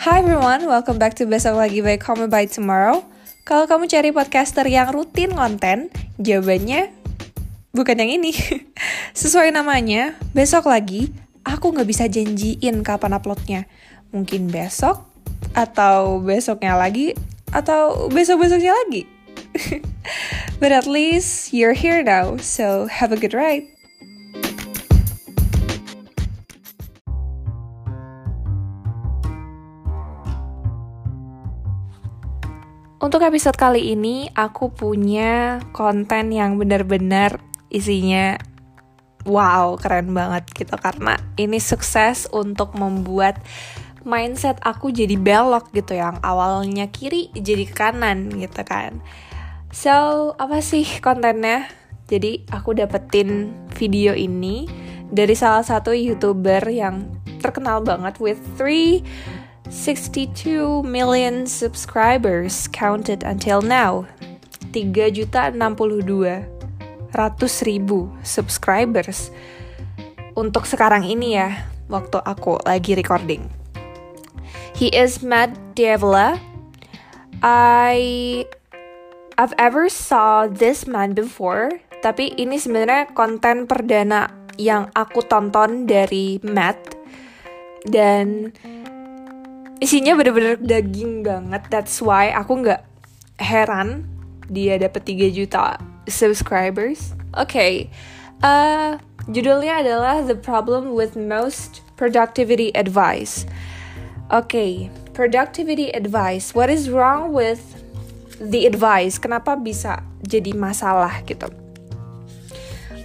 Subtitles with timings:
[0.00, 3.04] Hi everyone, welcome back to Besok Lagi by Come By Tomorrow.
[3.44, 6.88] Kalau kamu cari podcaster yang rutin konten, jawabannya
[7.76, 8.32] bukan yang ini.
[9.20, 11.12] Sesuai namanya, besok lagi,
[11.44, 13.68] aku nggak bisa janjiin kapan uploadnya.
[14.08, 15.04] Mungkin besok,
[15.52, 17.12] atau besoknya lagi,
[17.52, 19.04] atau besok-besoknya lagi.
[20.64, 23.68] But at least you're here now, so have a good ride.
[33.00, 37.40] Untuk episode kali ini, aku punya konten yang benar-benar
[37.72, 38.36] isinya
[39.24, 40.76] wow, keren banget gitu.
[40.76, 43.40] Karena ini sukses untuk membuat
[44.04, 49.00] mindset aku jadi belok gitu yang awalnya kiri jadi kanan gitu kan.
[49.72, 51.72] So, apa sih kontennya?
[52.04, 53.48] Jadi, aku dapetin
[53.80, 54.68] video ini
[55.08, 57.08] dari salah satu YouTuber yang
[57.40, 59.00] terkenal banget with three
[59.70, 64.02] 62 million subscribers counted until now.
[64.74, 66.42] 3 juta 62
[67.14, 69.30] ratus ribu subscribers
[70.34, 73.46] untuk sekarang ini ya, waktu aku lagi recording.
[74.74, 76.38] He is Matt Diavola.
[77.42, 78.42] I
[79.38, 81.70] I've ever saw this man before,
[82.02, 86.98] tapi ini sebenarnya konten perdana yang aku tonton dari Matt
[87.88, 88.52] dan
[89.80, 92.84] isinya bener-bener daging banget that's why aku nggak
[93.40, 94.04] heran
[94.52, 97.88] dia dapat 3 juta subscribers oke okay.
[98.44, 99.00] uh,
[99.32, 103.48] judulnya adalah the problem with most productivity advice
[104.28, 104.92] oke okay.
[105.16, 107.80] productivity advice what is wrong with
[108.36, 111.48] the advice kenapa bisa jadi masalah gitu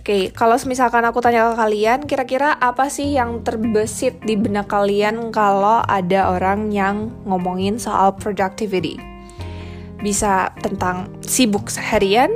[0.06, 5.34] Oke, kalau misalkan aku tanya ke kalian, kira-kira apa sih yang terbesit di benak kalian
[5.34, 9.02] kalau ada orang yang ngomongin soal productivity?
[10.06, 12.30] Bisa tentang sibuk seharian,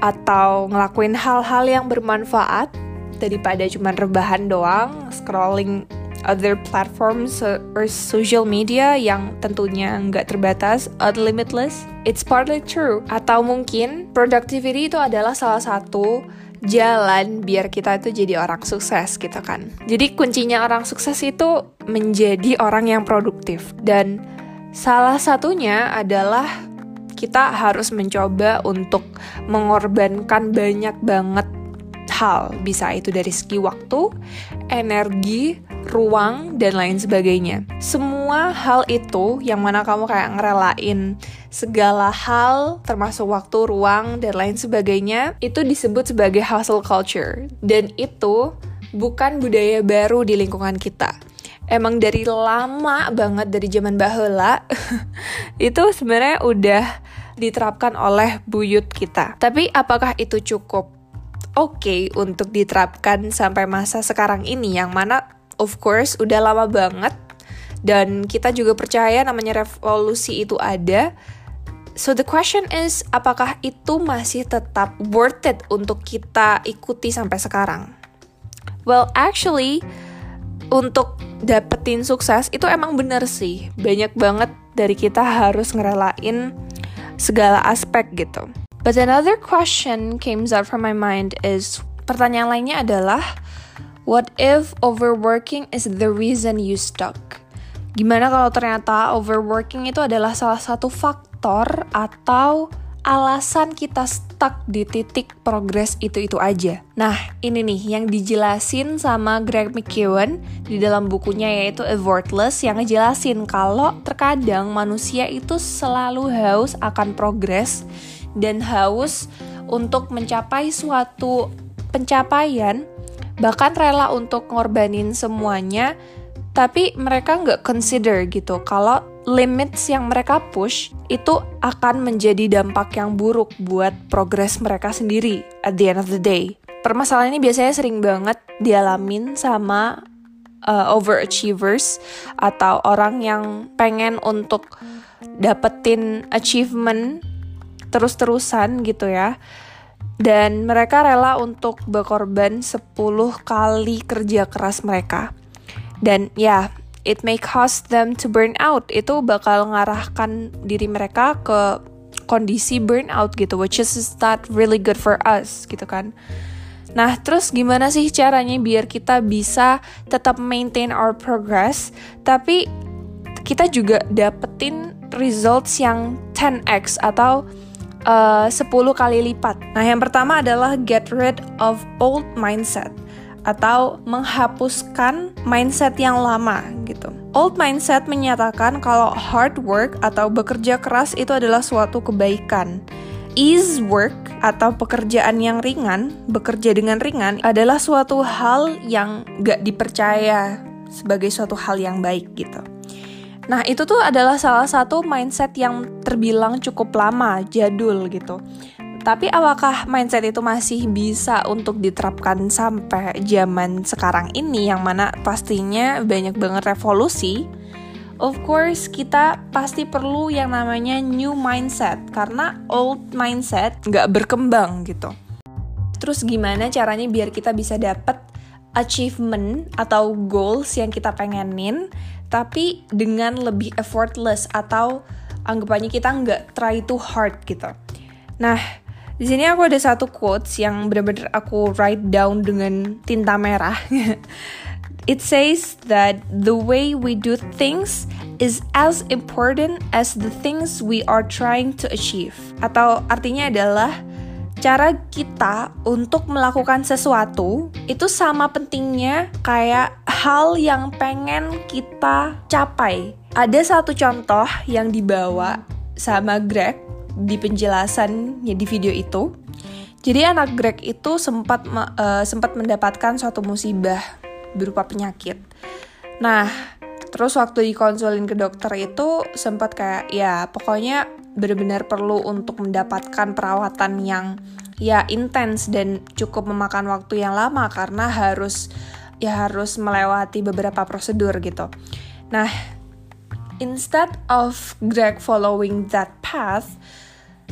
[0.00, 2.72] atau ngelakuin hal-hal yang bermanfaat
[3.20, 5.84] daripada cuma rebahan doang, scrolling
[6.24, 11.84] other platforms or social media yang tentunya nggak terbatas, unlimitless.
[12.08, 13.04] It's partly true.
[13.12, 16.24] Atau mungkin productivity itu adalah salah satu
[16.64, 19.68] jalan biar kita itu jadi orang sukses gitu kan.
[19.84, 24.20] Jadi kuncinya orang sukses itu menjadi orang yang produktif dan
[24.72, 26.48] salah satunya adalah
[27.14, 29.06] kita harus mencoba untuk
[29.46, 31.46] mengorbankan banyak banget
[32.14, 34.06] hal, bisa itu dari segi waktu,
[34.70, 35.58] energi,
[35.88, 37.64] ruang, dan lain sebagainya.
[37.82, 41.18] Semua hal itu yang mana kamu kayak ngerelain
[41.52, 47.46] segala hal, termasuk waktu, ruang, dan lain sebagainya, itu disebut sebagai hustle culture.
[47.60, 48.54] Dan itu
[48.94, 51.18] bukan budaya baru di lingkungan kita.
[51.64, 54.68] Emang dari lama banget dari zaman bahula
[55.56, 56.84] itu sebenarnya udah
[57.40, 59.40] diterapkan oleh buyut kita.
[59.40, 60.92] Tapi apakah itu cukup
[61.54, 67.14] oke okay untuk diterapkan sampai masa sekarang ini yang mana of course udah lama banget
[67.84, 71.12] dan kita juga percaya namanya revolusi itu ada.
[71.94, 77.94] So the question is apakah itu masih tetap worth it untuk kita ikuti sampai sekarang?
[78.82, 79.84] Well, actually
[80.72, 83.70] untuk dapetin sukses itu emang bener sih.
[83.78, 86.50] Banyak banget dari kita harus ngerelain
[87.20, 88.50] segala aspek gitu.
[88.82, 93.22] But another question came up from my mind is pertanyaan lainnya adalah
[94.04, 97.40] What if overworking is the reason you stuck?
[97.96, 102.68] Gimana kalau ternyata overworking itu adalah salah satu faktor atau
[103.00, 106.84] alasan kita stuck di titik progres itu-itu aja.
[107.00, 110.36] Nah, ini nih yang dijelasin sama Greg McKeown
[110.68, 117.88] di dalam bukunya yaitu Effortless yang ngejelasin kalau terkadang manusia itu selalu haus akan progres
[118.36, 119.32] dan haus
[119.64, 121.48] untuk mencapai suatu
[121.88, 122.84] pencapaian
[123.38, 125.98] bahkan rela untuk ngorbanin semuanya
[126.54, 133.18] tapi mereka nggak consider gitu kalau limits yang mereka push itu akan menjadi dampak yang
[133.18, 136.54] buruk buat progres mereka sendiri at the end of the day.
[136.84, 140.04] Permasalahan ini biasanya sering banget dialamin sama
[140.68, 141.98] uh, overachievers
[142.36, 144.76] atau orang yang pengen untuk
[145.40, 147.24] dapetin achievement
[147.88, 149.40] terus-terusan gitu ya
[150.18, 152.94] dan mereka rela untuk berkorban 10
[153.42, 155.34] kali kerja keras mereka.
[155.98, 156.70] Dan ya,
[157.02, 158.86] it may cause them to burn out.
[158.92, 161.82] Itu bakal ngarahkan diri mereka ke
[162.24, 166.16] kondisi burnout gitu, which is not really good for us gitu kan.
[166.94, 171.90] Nah, terus gimana sih caranya biar kita bisa tetap maintain our progress,
[172.22, 172.70] tapi
[173.42, 177.44] kita juga dapetin results yang 10x atau
[178.04, 179.56] uh, 10 kali lipat.
[179.76, 182.92] Nah, yang pertama adalah get rid of old mindset
[183.44, 187.12] atau menghapuskan mindset yang lama gitu.
[187.36, 192.80] Old mindset menyatakan kalau hard work atau bekerja keras itu adalah suatu kebaikan.
[193.34, 194.14] Ease work
[194.46, 201.58] atau pekerjaan yang ringan, bekerja dengan ringan adalah suatu hal yang gak dipercaya sebagai suatu
[201.58, 202.73] hal yang baik gitu.
[203.44, 208.40] Nah, itu tuh adalah salah satu mindset yang terbilang cukup lama, jadul gitu.
[209.04, 216.00] Tapi apakah mindset itu masih bisa untuk diterapkan sampai zaman sekarang ini yang mana pastinya
[216.00, 217.44] banyak banget revolusi?
[218.16, 225.12] Of course, kita pasti perlu yang namanya new mindset karena old mindset nggak berkembang gitu.
[226.00, 228.16] Terus gimana caranya biar kita bisa dapet
[228.74, 231.88] achievement atau goals yang kita pengenin
[232.28, 235.06] tapi dengan lebih effortless atau
[235.46, 237.70] anggapannya kita nggak try too hard gitu.
[238.42, 238.58] Nah,
[239.14, 243.78] di sini aku ada satu quotes yang benar-benar aku write down dengan tinta merah.
[245.06, 248.08] It says that the way we do things
[248.40, 252.32] is as important as the things we are trying to achieve.
[252.64, 253.92] Atau artinya adalah
[254.62, 263.12] cara kita untuk melakukan sesuatu itu sama pentingnya kayak hal yang pengen kita capai.
[263.34, 265.60] Ada satu contoh yang dibawa
[265.98, 266.78] sama Greg
[267.14, 269.34] di penjelasannya di video itu.
[270.04, 274.02] Jadi anak Greg itu sempat uh, sempat mendapatkan suatu musibah
[274.52, 275.40] berupa penyakit.
[276.20, 276.46] Nah,
[277.10, 283.92] terus waktu dikonsulin ke dokter itu sempat kayak ya pokoknya benar-benar perlu untuk mendapatkan perawatan
[284.02, 284.26] yang
[284.78, 288.70] ya intens dan cukup memakan waktu yang lama karena harus
[289.22, 291.70] ya harus melewati beberapa prosedur gitu.
[292.30, 292.50] Nah,
[293.62, 296.74] instead of Greg following that path,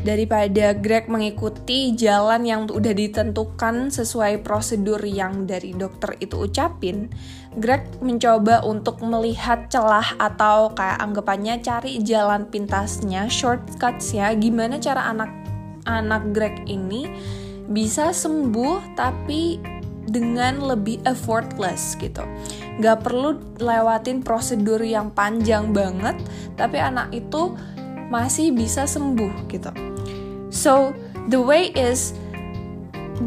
[0.02, 7.06] daripada Greg mengikuti jalan yang udah ditentukan sesuai prosedur yang dari dokter itu ucapin,
[7.60, 15.28] Greg mencoba untuk melihat celah atau kayak anggapannya cari jalan pintasnya, shortcutsnya, gimana cara anak
[15.84, 17.12] anak Greg ini
[17.68, 19.60] bisa sembuh tapi
[20.08, 22.24] dengan lebih effortless gitu.
[22.80, 26.16] Gak perlu lewatin prosedur yang panjang banget,
[26.56, 27.54] tapi anak itu
[28.08, 29.72] masih bisa sembuh gitu.
[30.52, 30.92] So,
[31.28, 32.12] the way is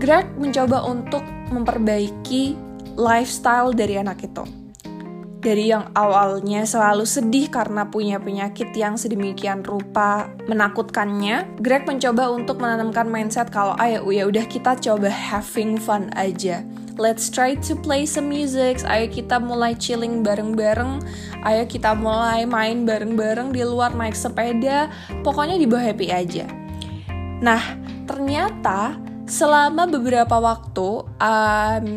[0.01, 2.64] Greg mencoba untuk memperbaiki
[2.95, 4.44] lifestyle dari anak itu.
[5.45, 12.57] Dari yang awalnya selalu sedih karena punya penyakit yang sedemikian rupa menakutkannya, Greg mencoba untuk
[12.57, 16.65] menanamkan mindset kalau ayo ya udah kita coba having fun aja.
[16.97, 18.81] Let's try to play some music.
[18.89, 21.06] Ayo kita mulai chilling bareng-bareng.
[21.45, 24.89] Ayo kita mulai main bareng-bareng di luar naik sepeda.
[25.21, 26.50] Pokoknya dibawa happy aja.
[27.44, 27.62] Nah,
[28.09, 31.88] ternyata selama beberapa waktu, um,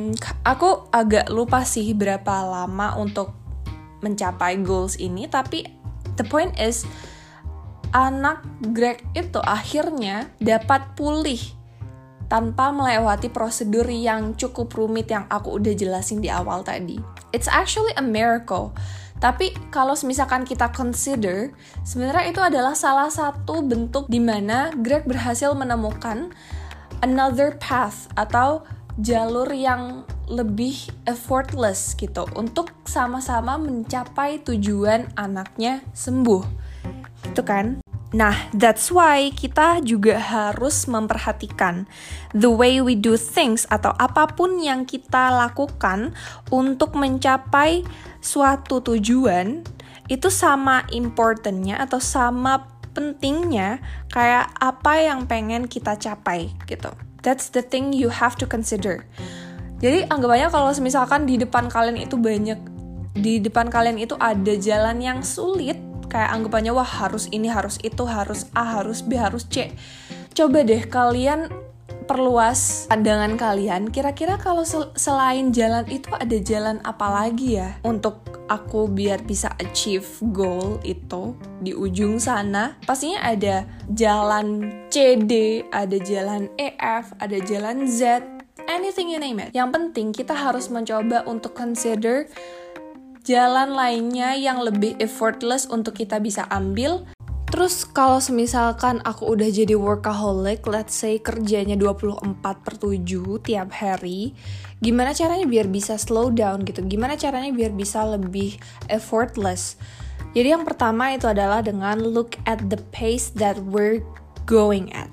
[0.44, 3.32] aku agak lupa sih berapa lama untuk
[4.00, 5.68] mencapai goals ini, tapi
[6.16, 6.88] the point is
[7.92, 11.40] anak Greg itu akhirnya dapat pulih
[12.28, 17.00] tanpa melewati prosedur yang cukup rumit yang aku udah jelasin di awal tadi.
[17.32, 18.76] It's actually a miracle
[19.18, 21.50] tapi kalau misalkan kita consider,
[21.82, 26.30] sebenarnya itu adalah salah satu bentuk di mana Greg berhasil menemukan
[27.02, 28.66] another path atau
[28.98, 36.42] jalur yang lebih effortless gitu untuk sama-sama mencapai tujuan anaknya sembuh.
[37.32, 37.80] Itu kan?
[38.08, 41.84] Nah, that's why kita juga harus memperhatikan
[42.32, 46.16] the way we do things atau apa pun yang kita lakukan
[46.48, 47.84] untuk mencapai
[48.24, 49.60] suatu tujuan
[50.08, 53.78] itu sama importantnya atau sama pentingnya
[54.10, 56.90] kayak apa yang pengen kita capai gitu.
[57.22, 59.06] That's the thing you have to consider.
[59.78, 62.58] Jadi anggapannya kalau misalkan di depan kalian itu banyak
[63.14, 65.78] di depan kalian itu ada jalan yang sulit
[66.08, 69.74] kayak anggapannya wah harus ini harus itu harus A harus B harus C
[70.32, 71.50] coba deh kalian
[72.08, 78.37] perluas pandangan kalian kira-kira kalau sel selain jalan itu ada jalan apa lagi ya untuk
[78.48, 86.48] aku biar bisa achieve goal itu di ujung sana pastinya ada jalan CD ada jalan
[86.56, 88.24] EF ada jalan Z
[88.66, 92.26] anything you name it yang penting kita harus mencoba untuk consider
[93.28, 97.04] jalan lainnya yang lebih effortless untuk kita bisa ambil.
[97.48, 103.00] Terus kalau semisalkan aku udah jadi workaholic, let's say kerjanya 24 per 7
[103.40, 104.36] tiap hari,
[104.84, 106.84] gimana caranya biar bisa slow down gitu?
[106.84, 108.60] Gimana caranya biar bisa lebih
[108.92, 109.80] effortless?
[110.36, 114.04] Jadi yang pertama itu adalah dengan look at the pace that we're
[114.44, 115.10] going at.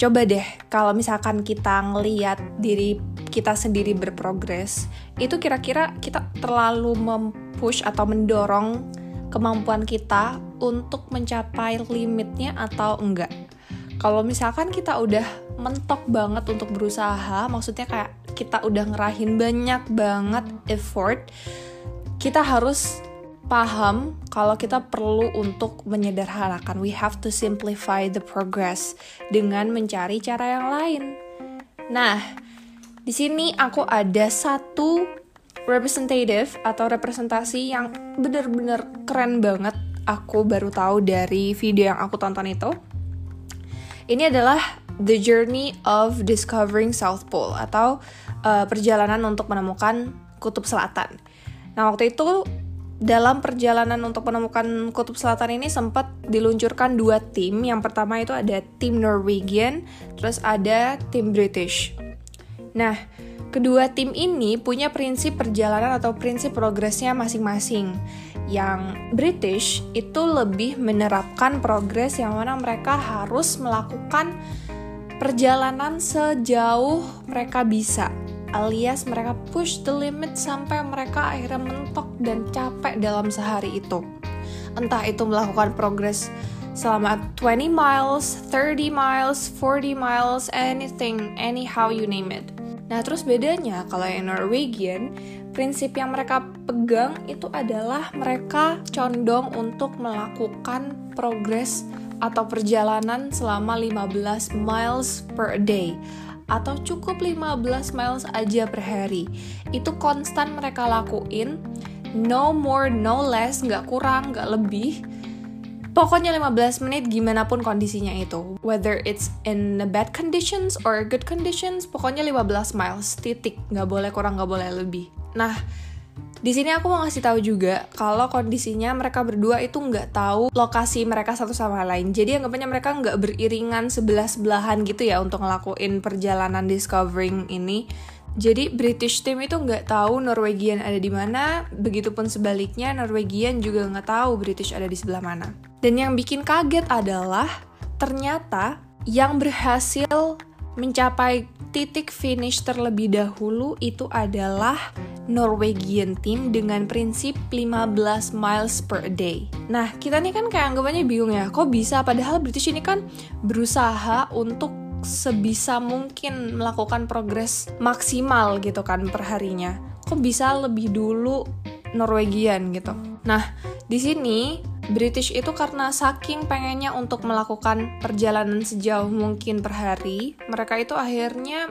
[0.00, 0.42] Coba deh
[0.72, 2.96] kalau misalkan kita ngeliat diri
[3.28, 4.88] kita sendiri berprogres,
[5.20, 9.01] itu kira-kira kita terlalu mempush atau mendorong
[9.32, 13.32] kemampuan kita untuk mencapai limitnya atau enggak.
[13.96, 15.24] Kalau misalkan kita udah
[15.56, 21.30] mentok banget untuk berusaha, maksudnya kayak kita udah ngerahin banyak banget effort,
[22.18, 23.00] kita harus
[23.46, 26.82] paham kalau kita perlu untuk menyederhanakan.
[26.82, 28.98] We have to simplify the progress
[29.30, 31.02] dengan mencari cara yang lain.
[31.92, 32.18] Nah,
[33.02, 35.21] di sini aku ada satu
[35.66, 39.74] representative atau representasi yang bener-bener keren banget.
[40.02, 42.70] Aku baru tahu dari video yang aku tonton itu.
[44.10, 44.58] Ini adalah
[44.98, 48.02] The Journey of Discovering South Pole atau
[48.42, 50.10] uh, perjalanan untuk menemukan
[50.42, 51.22] kutub selatan.
[51.78, 52.42] Nah, waktu itu
[53.02, 57.62] dalam perjalanan untuk menemukan kutub selatan ini sempat diluncurkan dua tim.
[57.62, 59.86] Yang pertama itu ada tim Norwegian,
[60.18, 61.94] terus ada tim British.
[62.74, 62.98] Nah,
[63.52, 67.92] kedua tim ini punya prinsip perjalanan atau prinsip progresnya masing-masing.
[68.48, 68.80] Yang
[69.12, 74.32] British itu lebih menerapkan progres yang mana mereka harus melakukan
[75.20, 78.10] perjalanan sejauh mereka bisa
[78.52, 84.04] alias mereka push the limit sampai mereka akhirnya mentok dan capek dalam sehari itu.
[84.76, 86.28] Entah itu melakukan progres
[86.72, 92.44] selama 20 miles, 30 miles, 40 miles, anything, anyhow you name it.
[92.92, 95.16] Nah, terus bedanya kalau yang Norwegian,
[95.56, 101.88] prinsip yang mereka pegang itu adalah mereka condong untuk melakukan progres
[102.20, 105.96] atau perjalanan selama 15 miles per day
[106.52, 109.24] atau cukup 15 miles aja per hari.
[109.72, 111.56] Itu konstan mereka lakuin,
[112.12, 115.00] no more, no less, nggak kurang, nggak lebih.
[115.92, 118.56] Pokoknya 15 menit gimana pun kondisinya itu.
[118.64, 123.60] Whether it's in bad conditions or good conditions, pokoknya 15 miles, titik.
[123.68, 125.12] Nggak boleh kurang, nggak boleh lebih.
[125.36, 125.52] Nah,
[126.40, 131.04] di sini aku mau ngasih tahu juga kalau kondisinya mereka berdua itu nggak tahu lokasi
[131.04, 132.16] mereka satu sama lain.
[132.16, 137.84] Jadi anggapannya mereka nggak beriringan sebelah sebelahan gitu ya untuk ngelakuin perjalanan discovering ini.
[138.40, 144.08] Jadi British team itu nggak tahu Norwegian ada di mana, begitupun sebaliknya Norwegian juga nggak
[144.08, 145.71] tahu British ada di sebelah mana.
[145.82, 147.50] Dan yang bikin kaget adalah
[147.98, 150.38] ternyata yang berhasil
[150.78, 154.78] mencapai titik finish terlebih dahulu itu adalah
[155.26, 159.46] Norwegian team dengan prinsip 15 miles per day.
[159.66, 163.06] Nah, kita nih kan kayak anggapannya bingung ya, kok bisa padahal British ini kan
[163.42, 164.70] berusaha untuk
[165.02, 169.78] sebisa mungkin melakukan progres maksimal gitu kan perharinya.
[170.06, 171.42] Kok bisa lebih dulu
[171.94, 172.94] Norwegian gitu.
[173.26, 173.54] Nah,
[173.86, 180.74] di sini British itu karena saking pengennya untuk melakukan perjalanan sejauh mungkin per hari, mereka
[180.74, 181.70] itu akhirnya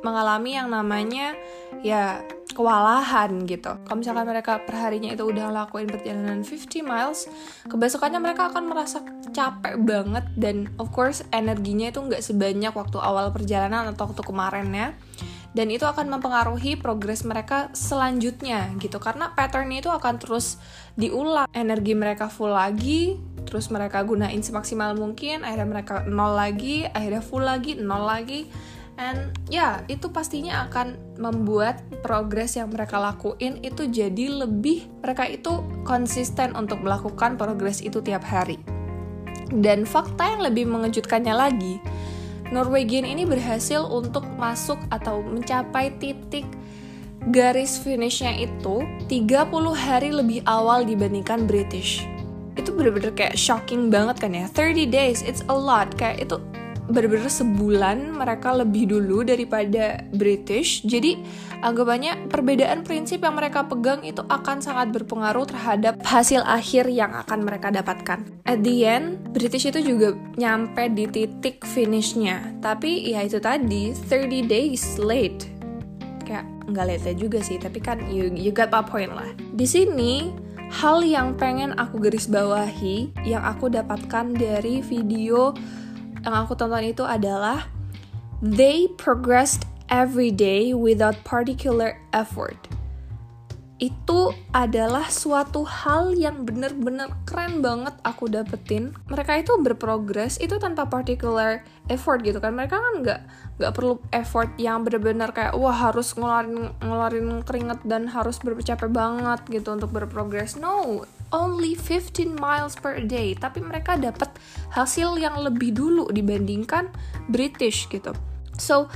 [0.00, 1.36] mengalami yang namanya
[1.84, 2.24] ya
[2.56, 3.76] kewalahan gitu.
[3.84, 7.28] Kalau misalkan mereka perharinya itu udah ngelakuin perjalanan 50 miles,
[7.68, 9.04] kebesokannya mereka akan merasa
[9.36, 14.72] capek banget dan of course energinya itu nggak sebanyak waktu awal perjalanan atau waktu kemarin
[14.72, 14.88] ya.
[15.56, 20.60] Dan itu akan mempengaruhi progres mereka selanjutnya gitu karena pattern itu akan terus
[21.00, 21.48] diulang.
[21.56, 23.16] Energi mereka full lagi,
[23.48, 28.52] terus mereka gunain semaksimal mungkin, akhirnya mereka nol lagi, akhirnya full lagi, nol lagi
[28.96, 35.28] And ya, yeah, itu pastinya akan membuat progres yang mereka lakuin itu jadi lebih mereka
[35.28, 38.56] itu konsisten untuk melakukan progres itu tiap hari.
[39.52, 41.76] Dan fakta yang lebih mengejutkannya lagi,
[42.54, 46.46] Norwegian ini berhasil untuk masuk atau mencapai titik
[47.34, 52.06] garis finishnya itu 30 hari lebih awal dibandingkan British.
[52.54, 54.46] Itu bener-bener kayak shocking banget kan ya.
[54.54, 55.90] 30 days, it's a lot.
[55.98, 56.38] Kayak itu
[56.86, 60.86] bener-bener sebulan mereka lebih dulu daripada British.
[60.86, 61.18] Jadi
[61.62, 67.44] anggapannya perbedaan prinsip yang mereka pegang itu akan sangat berpengaruh terhadap hasil akhir yang akan
[67.44, 68.24] mereka dapatkan.
[68.44, 72.56] At the end, British itu juga nyampe di titik finishnya.
[72.60, 75.46] Tapi ya itu tadi, 30 days late.
[76.26, 79.28] Kayak nggak late juga sih, tapi kan you, you got my point lah.
[79.54, 80.34] Di sini,
[80.68, 85.54] hal yang pengen aku garis bawahi, yang aku dapatkan dari video
[86.26, 87.70] yang aku tonton itu adalah
[88.42, 92.56] they progressed every day without particular effort.
[93.76, 98.96] Itu adalah suatu hal yang bener-bener keren banget aku dapetin.
[99.12, 101.60] Mereka itu berprogres itu tanpa particular
[101.92, 102.56] effort gitu kan.
[102.56, 103.20] Mereka kan nggak
[103.60, 109.44] nggak perlu effort yang bener-bener kayak wah harus ngeluarin ngeluarin keringet dan harus bercapek banget
[109.52, 110.56] gitu untuk berprogres.
[110.56, 111.04] No,
[111.36, 114.32] only 15 miles per day, tapi mereka dapat
[114.72, 116.88] hasil yang lebih dulu dibandingkan
[117.28, 118.16] British gitu.
[118.56, 118.88] So,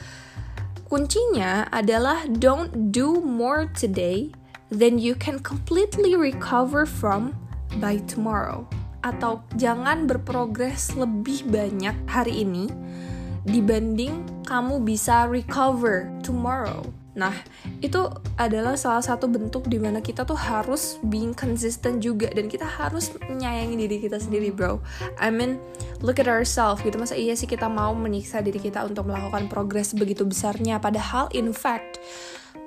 [0.90, 4.34] kuncinya adalah don't do more today
[4.74, 7.30] than you can completely recover from
[7.78, 8.66] by tomorrow.
[9.06, 12.66] Atau jangan berprogres lebih banyak hari ini
[13.46, 16.82] dibanding kamu bisa recover tomorrow.
[17.18, 17.34] Nah,
[17.82, 18.06] itu
[18.38, 23.10] adalah salah satu bentuk di mana kita tuh harus being consistent juga dan kita harus
[23.26, 24.78] menyayangi diri kita sendiri, bro.
[25.18, 25.58] I mean,
[26.00, 26.94] look at ourselves gitu.
[26.96, 30.78] Masa iya sih kita mau menyiksa diri kita untuk melakukan progres begitu besarnya?
[30.78, 31.98] Padahal, in fact,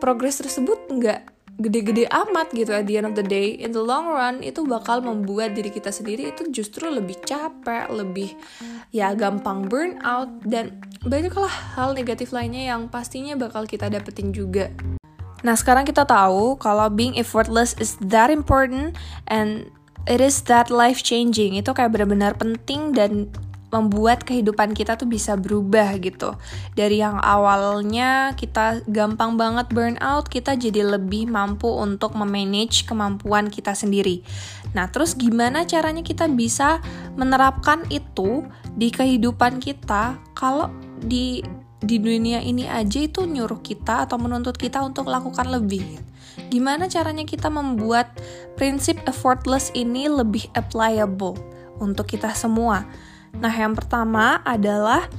[0.04, 3.54] progres tersebut nggak gede-gede amat gitu at the end of the day.
[3.58, 8.34] In the long run itu bakal membuat diri kita sendiri itu justru lebih capek lebih
[8.90, 14.74] ya gampang burn out dan banyaklah hal negatif lainnya yang pastinya bakal kita dapetin juga.
[15.44, 18.96] Nah sekarang kita tahu kalau being effortless is that important
[19.28, 19.68] and
[20.08, 23.28] it is that life changing itu kayak benar-benar penting dan
[23.74, 26.38] membuat kehidupan kita tuh bisa berubah gitu.
[26.78, 33.50] Dari yang awalnya kita gampang banget burn out, kita jadi lebih mampu untuk memanage kemampuan
[33.50, 34.22] kita sendiri.
[34.78, 36.78] Nah, terus gimana caranya kita bisa
[37.18, 38.46] menerapkan itu
[38.78, 40.70] di kehidupan kita kalau
[41.02, 41.42] di
[41.84, 46.00] di dunia ini aja itu nyuruh kita atau menuntut kita untuk lakukan lebih.
[46.48, 48.16] Gimana caranya kita membuat
[48.56, 51.36] prinsip effortless ini lebih applicable
[51.84, 52.88] untuk kita semua?
[53.38, 55.10] Nah, yang pertama adalah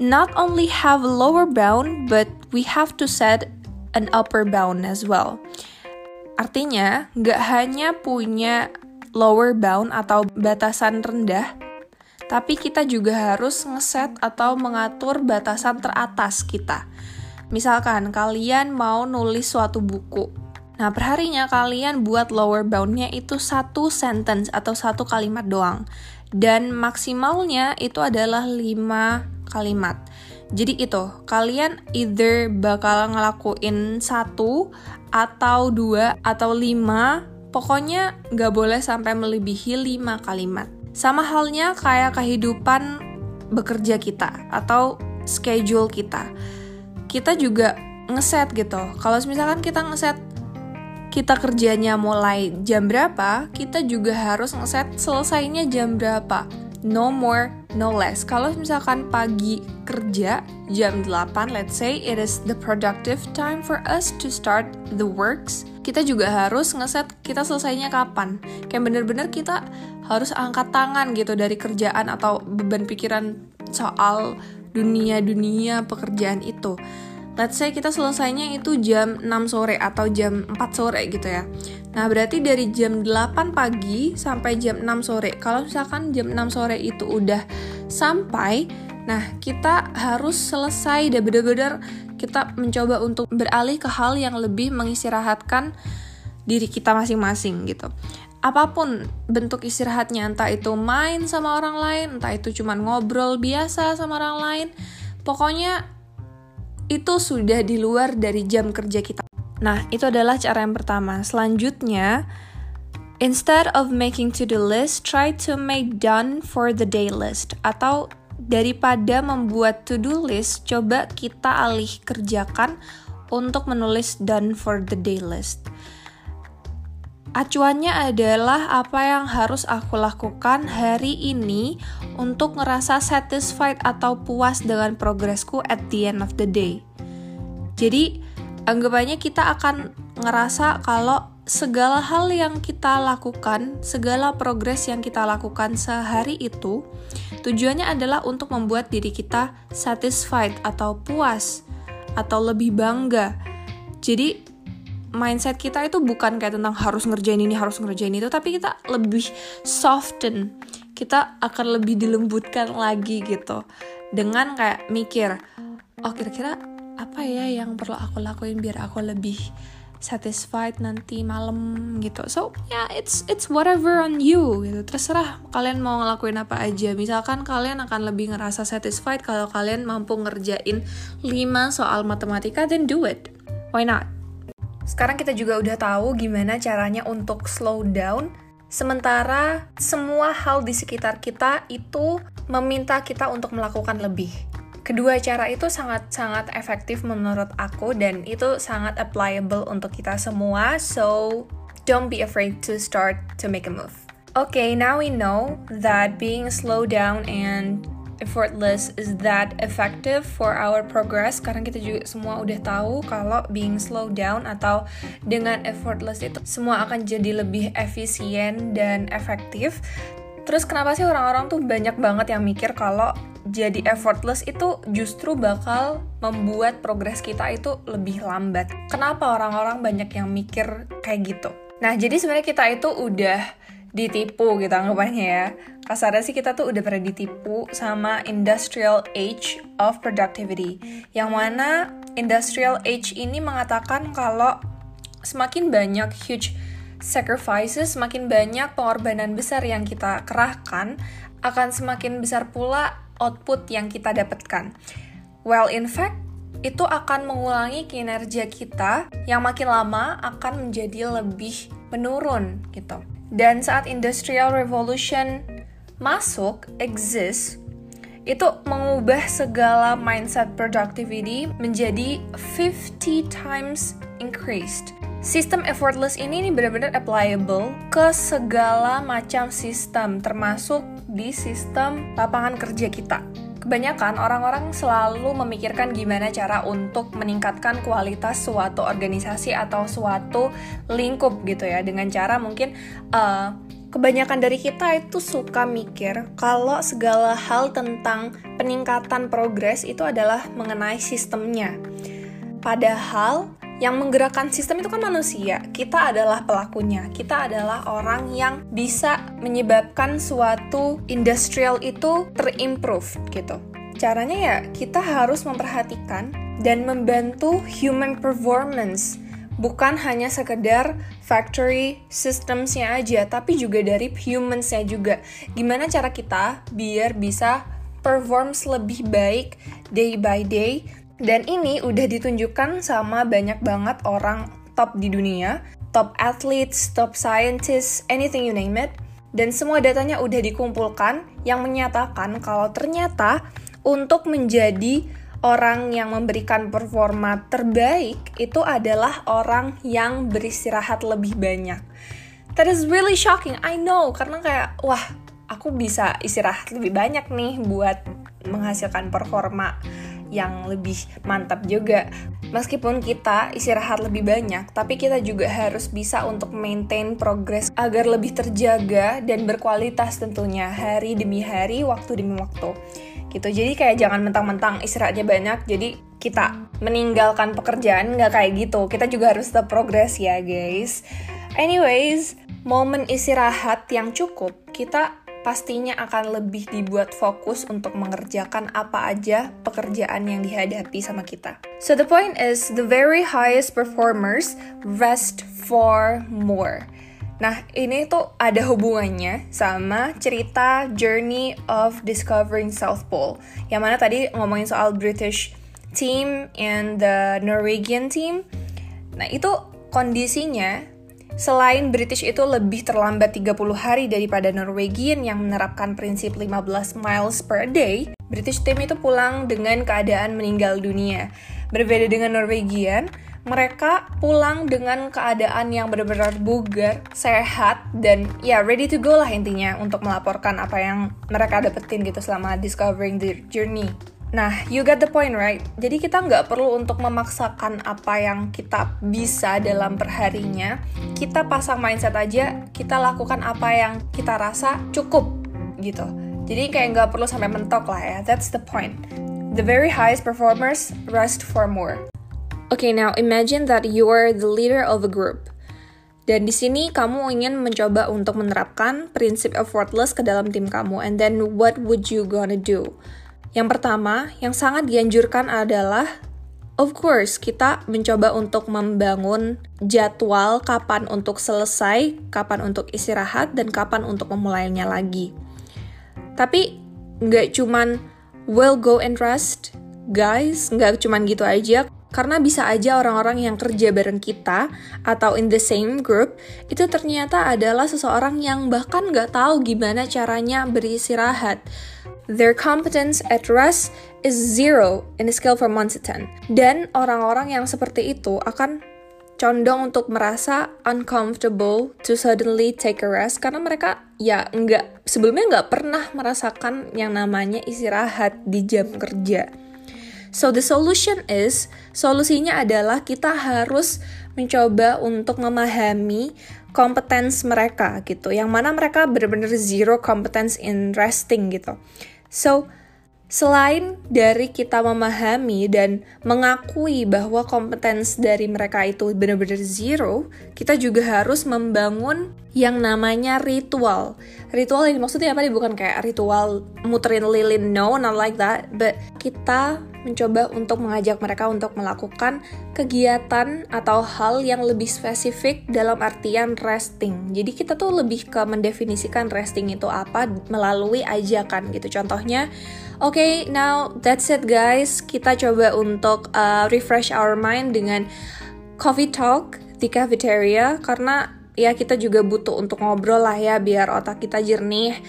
[0.00, 3.52] not only have lower bound, but we have to set
[3.94, 5.38] an upper bound as well.
[6.40, 8.72] Artinya, nggak hanya punya
[9.12, 11.52] lower bound atau batasan rendah,
[12.26, 16.88] tapi kita juga harus ngeset atau mengatur batasan teratas kita.
[17.52, 20.40] Misalkan kalian mau nulis suatu buku,
[20.80, 25.84] Nah, perharinya kalian buat lower boundnya itu satu sentence atau satu kalimat doang
[26.30, 29.98] dan maksimalnya itu adalah 5 kalimat.
[30.50, 34.74] Jadi itu, kalian either bakal ngelakuin satu
[35.14, 40.66] atau dua atau lima, pokoknya nggak boleh sampai melebihi lima kalimat.
[40.90, 42.98] Sama halnya kayak kehidupan
[43.54, 46.26] bekerja kita atau schedule kita.
[47.06, 47.78] Kita juga
[48.10, 48.78] ngeset gitu.
[48.98, 50.18] Kalau misalkan kita ngeset
[51.10, 56.46] kita kerjanya mulai jam berapa, kita juga harus ngeset selesainya jam berapa.
[56.80, 58.24] No more, no less.
[58.24, 64.14] Kalau misalkan pagi kerja jam 8, let's say it is the productive time for us
[64.22, 64.64] to start
[64.96, 68.40] the works, kita juga harus ngeset kita selesainya kapan.
[68.70, 69.66] Kayak bener-bener kita
[70.06, 73.36] harus angkat tangan gitu dari kerjaan atau beban pikiran
[73.74, 74.38] soal
[74.70, 76.78] dunia-dunia pekerjaan itu
[77.40, 81.48] let's say kita selesainya itu jam 6 sore atau jam 4 sore gitu ya.
[81.96, 85.40] Nah, berarti dari jam 8 pagi sampai jam 6 sore.
[85.40, 87.40] Kalau misalkan jam 6 sore itu udah
[87.88, 88.68] sampai,
[89.08, 91.80] nah kita harus selesai dan benar-benar
[92.20, 95.72] kita mencoba untuk beralih ke hal yang lebih mengistirahatkan
[96.44, 97.88] diri kita masing-masing gitu.
[98.44, 103.96] Apa pun bentuk istirahatnya, entah itu main sama orang lain, entah itu cuma ngobrol biasa
[103.96, 104.68] sama orang lain,
[105.24, 105.99] pokoknya
[106.90, 109.22] itu sudah di luar dari jam kerja kita.
[109.62, 111.22] Nah, itu adalah cara yang pertama.
[111.22, 112.26] Selanjutnya,
[113.22, 117.54] instead of making to-do list, try to make done for the day list.
[117.62, 122.82] Atau daripada membuat to-do list, coba kita alih kerjakan
[123.30, 125.70] untuk menulis done for the day list.
[127.30, 131.78] Acuannya adalah apa yang harus aku lakukan hari ini
[132.18, 136.82] untuk ngerasa satisfied atau puas dengan progresku at the end of the day.
[137.78, 138.18] Jadi,
[138.66, 145.78] anggapannya kita akan ngerasa kalau segala hal yang kita lakukan, segala progres yang kita lakukan
[145.78, 146.82] sehari itu,
[147.46, 151.62] tujuannya adalah untuk membuat diri kita satisfied atau puas
[152.18, 153.38] atau lebih bangga.
[154.02, 154.49] Jadi
[155.10, 159.26] mindset kita itu bukan kayak tentang harus ngerjain ini, harus ngerjain itu, tapi kita lebih
[159.66, 160.54] soften.
[160.94, 163.64] Kita akan lebih dilembutkan lagi gitu.
[164.10, 165.38] Dengan kayak mikir,
[166.04, 166.58] oh kira-kira
[167.00, 169.40] apa ya yang perlu aku lakuin biar aku lebih
[170.00, 172.24] satisfied nanti malam gitu.
[172.28, 174.80] So, yeah, it's it's whatever on you gitu.
[174.84, 176.96] Terserah kalian mau ngelakuin apa aja.
[176.96, 180.84] Misalkan kalian akan lebih ngerasa satisfied kalau kalian mampu ngerjain
[181.20, 181.30] 5
[181.72, 183.32] soal matematika, then do it.
[183.70, 184.19] Why not?
[184.90, 188.34] Sekarang kita juga udah tahu gimana caranya untuk slow down
[188.66, 192.18] sementara semua hal di sekitar kita itu
[192.50, 194.34] meminta kita untuk melakukan lebih.
[194.82, 200.74] Kedua cara itu sangat-sangat efektif menurut aku dan itu sangat applicable untuk kita semua.
[200.82, 201.46] So,
[201.86, 203.94] don't be afraid to start to make a move.
[204.34, 207.86] Okay, now we know that being slow down and
[208.20, 213.80] effortless is that effective for our progress karena kita juga semua udah tahu kalau being
[213.80, 214.84] slow down atau
[215.24, 219.80] dengan effortless itu semua akan jadi lebih efisien dan efektif.
[220.48, 223.12] Terus kenapa sih orang-orang tuh banyak banget yang mikir kalau
[223.48, 228.68] jadi effortless itu justru bakal membuat progres kita itu lebih lambat.
[228.92, 231.50] Kenapa orang-orang banyak yang mikir kayak gitu?
[231.80, 233.40] Nah, jadi sebenarnya kita itu udah
[233.90, 235.46] ditipu gitu anggapannya ya.
[235.86, 240.78] Kasarnya sih kita tuh udah pernah ditipu sama industrial age of productivity.
[241.10, 241.68] Yang mana
[242.14, 244.62] industrial age ini mengatakan kalau
[245.26, 246.54] semakin banyak huge
[247.00, 251.00] sacrifices, semakin banyak pengorbanan besar yang kita kerahkan,
[251.40, 254.76] akan semakin besar pula output yang kita dapatkan.
[255.42, 256.20] Well, in fact,
[256.60, 263.00] itu akan mengulangi kinerja kita yang makin lama akan menjadi lebih menurun gitu.
[263.30, 265.42] Dan saat Industrial Revolution
[266.02, 267.62] masuk, exist,
[268.28, 274.92] itu mengubah segala mindset productivity menjadi 50 times increased.
[275.20, 282.88] Sistem effortless ini nih benar-benar applicable ke segala macam sistem, termasuk di sistem lapangan kerja
[282.88, 283.29] kita.
[283.70, 290.50] Kebanyakan orang-orang selalu memikirkan gimana cara untuk meningkatkan kualitas suatu organisasi atau suatu
[290.90, 292.74] lingkup gitu ya dengan cara mungkin
[293.14, 293.54] uh,
[293.94, 300.98] kebanyakan dari kita itu suka mikir kalau segala hal tentang peningkatan progres itu adalah mengenai
[300.98, 301.78] sistemnya.
[302.58, 305.62] Padahal yang menggerakkan sistem itu kan manusia.
[305.70, 307.06] Kita adalah pelakunya.
[307.14, 313.58] Kita adalah orang yang bisa menyebabkan suatu industrial itu terimprove gitu.
[313.96, 319.20] Caranya ya kita harus memperhatikan dan membantu human performance
[319.60, 325.20] bukan hanya sekedar factory systemsnya aja, tapi juga dari humansnya juga.
[325.52, 327.68] Gimana cara kita biar bisa
[328.00, 329.60] performs lebih baik
[329.92, 330.88] day by day
[331.20, 335.60] dan ini udah ditunjukkan sama banyak banget orang top di dunia,
[335.92, 338.88] top athletes, top scientists, anything you name it.
[339.30, 343.46] Dan semua datanya udah dikumpulkan yang menyatakan kalau ternyata
[343.86, 345.06] untuk menjadi
[345.40, 351.80] orang yang memberikan performa terbaik itu adalah orang yang beristirahat lebih banyak.
[352.58, 355.00] That is really shocking, I know, karena kayak, wah,
[355.48, 358.04] aku bisa istirahat lebih banyak nih buat
[358.44, 359.78] menghasilkan performa
[360.30, 362.08] yang lebih mantap juga.
[362.50, 368.34] Meskipun kita istirahat lebih banyak, tapi kita juga harus bisa untuk maintain progress agar lebih
[368.34, 372.74] terjaga dan berkualitas tentunya hari demi hari, waktu demi waktu.
[373.30, 373.46] Gitu.
[373.46, 375.88] Jadi kayak jangan mentang-mentang istirahatnya banyak, jadi
[376.18, 378.90] kita meninggalkan pekerjaan nggak kayak gitu.
[378.90, 381.06] Kita juga harus tetap progress ya, guys.
[381.54, 382.34] Anyways,
[382.66, 390.28] momen istirahat yang cukup kita pastinya akan lebih dibuat fokus untuk mengerjakan apa aja pekerjaan
[390.28, 391.60] yang dihadapi sama kita.
[391.80, 396.84] So the point is, the very highest performers rest for more.
[397.40, 403.40] Nah, ini tuh ada hubungannya sama cerita Journey of Discovering South Pole.
[403.72, 405.56] Yang mana tadi ngomongin soal British
[405.96, 408.44] team and the Norwegian team.
[409.16, 409.48] Nah, itu
[409.88, 410.84] kondisinya
[411.38, 417.70] Selain British itu lebih terlambat 30 hari daripada Norwegian yang menerapkan prinsip 15 miles per
[417.70, 421.30] day, British team itu pulang dengan keadaan meninggal dunia.
[421.70, 423.10] Berbeda dengan Norwegian,
[423.48, 429.80] mereka pulang dengan keadaan yang benar-benar bugar, sehat, dan ya ready to go lah intinya
[429.80, 430.98] untuk melaporkan apa yang
[431.32, 433.88] mereka dapetin gitu selama discovering the journey.
[434.30, 435.58] Nah, you get the point, right?
[435.74, 440.78] Jadi kita nggak perlu untuk memaksakan apa yang kita bisa dalam perharinya.
[441.18, 445.26] Kita pasang mindset aja, kita lakukan apa yang kita rasa cukup,
[445.82, 446.06] gitu.
[446.46, 448.18] Jadi kayak nggak perlu sampai mentok lah ya.
[448.22, 449.02] That's the point.
[449.58, 451.98] The very highest performers rest for more.
[452.70, 455.50] Okay, now imagine that you are the leader of a group.
[456.30, 461.02] Dan di sini kamu ingin mencoba untuk menerapkan prinsip effortless ke dalam tim kamu.
[461.02, 462.94] And then what would you gonna do?
[463.50, 466.22] Yang pertama, yang sangat dianjurkan adalah
[466.78, 474.06] of course kita mencoba untuk membangun jadwal kapan untuk selesai, kapan untuk istirahat, dan kapan
[474.06, 475.34] untuk memulainya lagi.
[476.38, 476.78] Tapi
[477.20, 477.98] nggak cuman
[478.46, 479.74] will go and rest,
[480.14, 481.90] guys, nggak cuman gitu aja.
[482.10, 484.66] Karena bisa aja orang-orang yang kerja bareng kita
[485.06, 486.34] atau in the same group
[486.66, 491.62] itu ternyata adalah seseorang yang bahkan nggak tahu gimana caranya beristirahat
[492.30, 493.90] Their competence at rest
[494.22, 496.54] is zero in a scale from 1 to 10.
[496.54, 498.78] Dan orang-orang yang seperti itu akan
[499.34, 505.68] condong untuk merasa uncomfortable to suddenly take a rest karena mereka ya nggak sebelumnya nggak
[505.72, 509.50] pernah merasakan yang namanya istirahat di jam kerja.
[510.30, 513.98] So the solution is solusinya adalah kita harus
[514.38, 516.34] mencoba untuk memahami
[516.70, 518.30] competence mereka gitu.
[518.30, 521.74] Yang mana mereka benar-benar zero competence in resting gitu.
[522.30, 522.70] So
[523.30, 530.26] Selain dari kita memahami dan mengakui bahwa kompetens dari mereka itu benar-benar zero,
[530.58, 534.18] kita juga harus membangun yang namanya ritual.
[534.50, 535.54] Ritual ini maksudnya apa nih?
[535.54, 538.66] Bukan kayak ritual muterin lilin, no, not like that.
[538.74, 542.40] But kita mencoba untuk mengajak mereka untuk melakukan
[542.72, 547.32] kegiatan atau hal yang lebih spesifik dalam artian resting.
[547.36, 552.00] Jadi kita tuh lebih ke mendefinisikan resting itu apa melalui ajakan gitu.
[552.00, 552.48] Contohnya,
[553.00, 555.00] Oke, okay, now that's it guys.
[555.00, 558.04] Kita coba untuk uh, refresh our mind dengan
[558.76, 564.20] coffee talk di cafeteria karena ya kita juga butuh untuk ngobrol lah ya biar otak
[564.20, 565.00] kita jernih.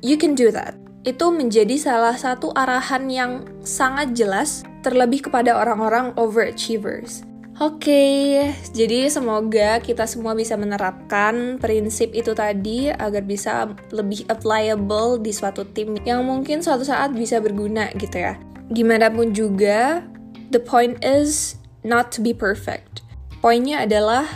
[0.00, 0.81] You can do that.
[1.02, 3.32] Itu menjadi salah satu arahan yang
[3.66, 7.26] sangat jelas terlebih kepada orang-orang overachievers.
[7.60, 15.20] Oke, okay, jadi semoga kita semua bisa menerapkan prinsip itu tadi agar bisa lebih applicable
[15.20, 18.40] di suatu tim yang mungkin suatu saat bisa berguna gitu ya.
[18.72, 20.00] Gimana pun juga,
[20.48, 23.04] the point is not to be perfect.
[23.44, 24.26] Poinnya adalah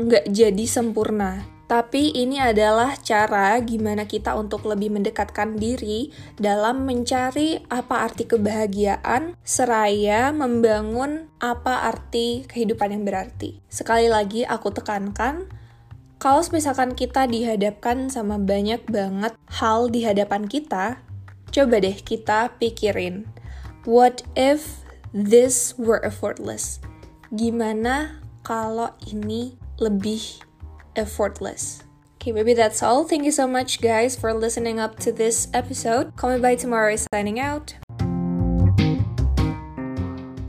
[0.00, 1.51] nggak jadi sempurna.
[1.72, 9.32] Tapi ini adalah cara gimana kita untuk lebih mendekatkan diri dalam mencari apa arti kebahagiaan,
[9.40, 13.64] seraya membangun apa arti kehidupan yang berarti.
[13.72, 15.48] Sekali lagi aku tekankan,
[16.20, 21.00] kalau misalkan kita dihadapkan sama banyak banget hal di hadapan kita,
[21.56, 23.24] coba deh kita pikirin,
[23.88, 24.84] what if
[25.16, 26.84] this were effortless?
[27.32, 30.51] Gimana kalau ini lebih
[30.96, 31.82] effortless.
[32.16, 33.04] Okay, maybe that's all.
[33.04, 36.14] Thank you so much, guys, for listening up to this episode.
[36.14, 37.74] Call me by tomorrow signing out.